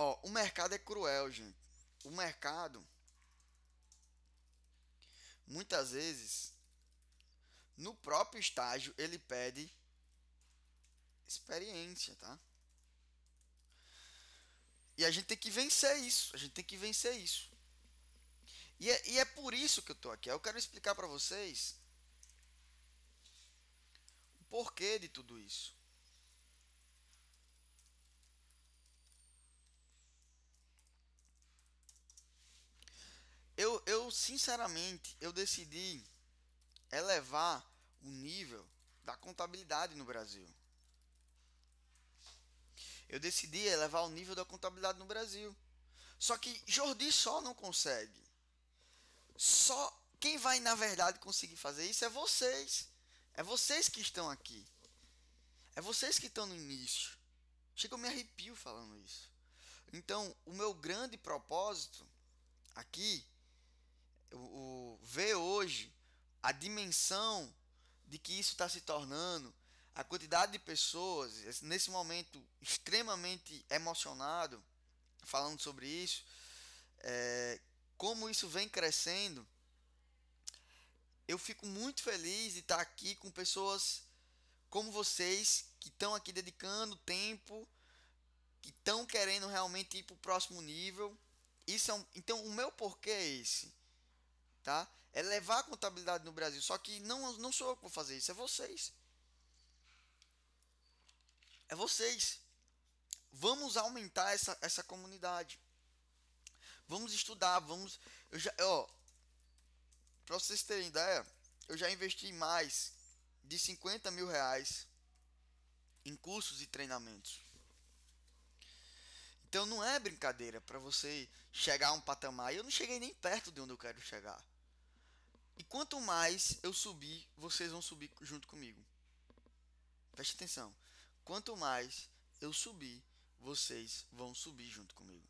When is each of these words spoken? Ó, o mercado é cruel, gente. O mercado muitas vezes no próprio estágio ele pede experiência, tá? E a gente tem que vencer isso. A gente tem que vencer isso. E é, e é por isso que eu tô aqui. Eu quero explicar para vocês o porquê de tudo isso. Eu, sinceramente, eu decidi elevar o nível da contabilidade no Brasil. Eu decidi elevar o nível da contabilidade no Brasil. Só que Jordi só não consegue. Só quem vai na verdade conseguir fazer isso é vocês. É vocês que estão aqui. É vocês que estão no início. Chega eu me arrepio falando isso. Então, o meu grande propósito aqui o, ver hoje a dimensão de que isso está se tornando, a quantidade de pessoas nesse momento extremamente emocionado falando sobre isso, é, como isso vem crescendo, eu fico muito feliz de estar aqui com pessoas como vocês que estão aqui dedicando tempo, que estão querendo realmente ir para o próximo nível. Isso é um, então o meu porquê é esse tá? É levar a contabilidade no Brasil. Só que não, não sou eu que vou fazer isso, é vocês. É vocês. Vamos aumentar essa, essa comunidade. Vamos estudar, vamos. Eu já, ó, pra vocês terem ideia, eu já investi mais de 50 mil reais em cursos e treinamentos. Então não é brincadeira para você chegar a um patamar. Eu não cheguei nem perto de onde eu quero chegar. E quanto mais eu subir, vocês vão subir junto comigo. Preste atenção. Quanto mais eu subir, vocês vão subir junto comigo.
Ó, 0.00 0.16
o 0.22 0.30
mercado 0.30 0.72
é 0.72 0.78
cruel, 0.78 1.28
gente. 1.28 1.58
O 2.04 2.10
mercado 2.12 2.86
muitas 5.44 5.90
vezes 5.90 6.54
no 7.76 7.92
próprio 7.96 8.38
estágio 8.38 8.94
ele 8.96 9.18
pede 9.18 9.68
experiência, 11.26 12.14
tá? 12.14 12.38
E 14.96 15.04
a 15.04 15.10
gente 15.10 15.26
tem 15.26 15.36
que 15.36 15.50
vencer 15.50 15.96
isso. 15.98 16.32
A 16.32 16.38
gente 16.38 16.52
tem 16.52 16.64
que 16.64 16.76
vencer 16.76 17.16
isso. 17.16 17.50
E 18.78 18.88
é, 18.88 19.08
e 19.08 19.18
é 19.18 19.24
por 19.24 19.52
isso 19.52 19.82
que 19.82 19.90
eu 19.90 19.96
tô 19.96 20.12
aqui. 20.12 20.30
Eu 20.30 20.38
quero 20.38 20.58
explicar 20.58 20.94
para 20.94 21.08
vocês 21.08 21.74
o 24.38 24.44
porquê 24.44 25.00
de 25.00 25.08
tudo 25.08 25.40
isso. 25.40 25.77
Eu, 34.08 34.12
sinceramente, 34.12 35.14
eu 35.20 35.30
decidi 35.34 36.02
elevar 36.90 37.62
o 38.00 38.08
nível 38.08 38.66
da 39.04 39.14
contabilidade 39.18 39.94
no 39.94 40.04
Brasil. 40.06 40.48
Eu 43.06 43.20
decidi 43.20 43.58
elevar 43.66 44.04
o 44.04 44.08
nível 44.08 44.34
da 44.34 44.46
contabilidade 44.46 44.98
no 44.98 45.04
Brasil. 45.04 45.54
Só 46.18 46.38
que 46.38 46.58
Jordi 46.66 47.12
só 47.12 47.42
não 47.42 47.52
consegue. 47.52 48.26
Só 49.36 50.02
quem 50.18 50.38
vai 50.38 50.58
na 50.58 50.74
verdade 50.74 51.18
conseguir 51.18 51.56
fazer 51.56 51.84
isso 51.84 52.02
é 52.02 52.08
vocês. 52.08 52.88
É 53.34 53.42
vocês 53.42 53.90
que 53.90 54.00
estão 54.00 54.30
aqui. 54.30 54.66
É 55.76 55.82
vocês 55.82 56.18
que 56.18 56.28
estão 56.28 56.46
no 56.46 56.56
início. 56.56 57.10
Chega 57.76 57.92
eu 57.92 57.98
me 57.98 58.08
arrepio 58.08 58.56
falando 58.56 58.98
isso. 59.00 59.30
Então, 59.92 60.34
o 60.46 60.54
meu 60.54 60.72
grande 60.72 61.18
propósito 61.18 62.08
aqui 62.74 63.22
o, 64.32 64.98
ver 65.02 65.34
hoje 65.34 65.92
a 66.42 66.52
dimensão 66.52 67.52
de 68.06 68.18
que 68.18 68.32
isso 68.38 68.52
está 68.52 68.68
se 68.68 68.80
tornando, 68.80 69.54
a 69.94 70.04
quantidade 70.04 70.52
de 70.52 70.58
pessoas 70.58 71.60
nesse 71.62 71.90
momento 71.90 72.42
extremamente 72.60 73.64
emocionado 73.68 74.62
falando 75.24 75.60
sobre 75.60 75.86
isso, 75.86 76.24
é, 77.00 77.60
como 77.96 78.30
isso 78.30 78.48
vem 78.48 78.68
crescendo, 78.68 79.46
eu 81.26 81.36
fico 81.36 81.66
muito 81.66 82.02
feliz 82.02 82.54
de 82.54 82.60
estar 82.60 82.80
aqui 82.80 83.14
com 83.16 83.30
pessoas 83.30 84.02
como 84.70 84.92
vocês 84.92 85.66
que 85.80 85.88
estão 85.88 86.14
aqui 86.14 86.32
dedicando 86.32 86.96
tempo, 86.96 87.68
que 88.62 88.70
estão 88.70 89.04
querendo 89.04 89.46
realmente 89.46 89.98
ir 89.98 90.02
para 90.04 90.14
o 90.14 90.18
próximo 90.18 90.62
nível. 90.62 91.16
Isso 91.66 91.90
é 91.90 91.94
um, 91.94 92.06
então 92.14 92.42
o 92.46 92.52
meu 92.52 92.72
porquê 92.72 93.10
é 93.10 93.26
esse 93.26 93.77
tá? 94.62 94.88
É 95.12 95.22
levar 95.22 95.60
a 95.60 95.62
contabilidade 95.64 96.24
no 96.24 96.32
Brasil. 96.32 96.60
Só 96.62 96.76
que 96.78 97.00
não, 97.00 97.32
não 97.38 97.52
sou 97.52 97.70
eu 97.70 97.76
que 97.76 97.82
vou 97.82 97.90
fazer 97.90 98.16
isso, 98.16 98.30
é 98.30 98.34
vocês. 98.34 98.92
É 101.68 101.74
vocês. 101.74 102.40
Vamos 103.32 103.76
aumentar 103.76 104.32
essa, 104.32 104.56
essa 104.60 104.82
comunidade. 104.82 105.60
Vamos 106.86 107.12
estudar, 107.12 107.58
vamos. 107.60 108.00
Eu 108.30 108.38
já, 108.38 108.52
ó, 108.60 108.88
pra 110.24 110.38
vocês 110.38 110.62
terem 110.62 110.88
ideia, 110.88 111.26
eu 111.68 111.76
já 111.76 111.90
investi 111.90 112.32
mais 112.32 112.92
de 113.44 113.58
50 113.58 114.10
mil 114.10 114.26
reais 114.26 114.86
em 116.04 116.16
cursos 116.16 116.62
e 116.62 116.66
treinamentos. 116.66 117.40
Então 119.48 119.64
não 119.64 119.82
é 119.82 119.98
brincadeira 119.98 120.60
para 120.60 120.78
você 120.78 121.28
chegar 121.50 121.88
a 121.88 121.92
um 121.92 122.00
patamar. 122.00 122.54
Eu 122.54 122.62
não 122.62 122.70
cheguei 122.70 123.00
nem 123.00 123.14
perto 123.14 123.50
de 123.50 123.60
onde 123.60 123.72
eu 123.72 123.78
quero 123.78 124.00
chegar. 124.00 124.42
E 125.56 125.64
quanto 125.64 126.00
mais 126.00 126.58
eu 126.62 126.72
subir, 126.72 127.26
vocês 127.36 127.72
vão 127.72 127.80
subir 127.80 128.10
junto 128.20 128.46
comigo. 128.46 128.84
Preste 130.12 130.34
atenção. 130.34 130.74
Quanto 131.24 131.56
mais 131.56 132.08
eu 132.40 132.52
subir, 132.52 133.02
vocês 133.40 134.06
vão 134.12 134.34
subir 134.34 134.70
junto 134.70 134.94
comigo. 134.94 135.26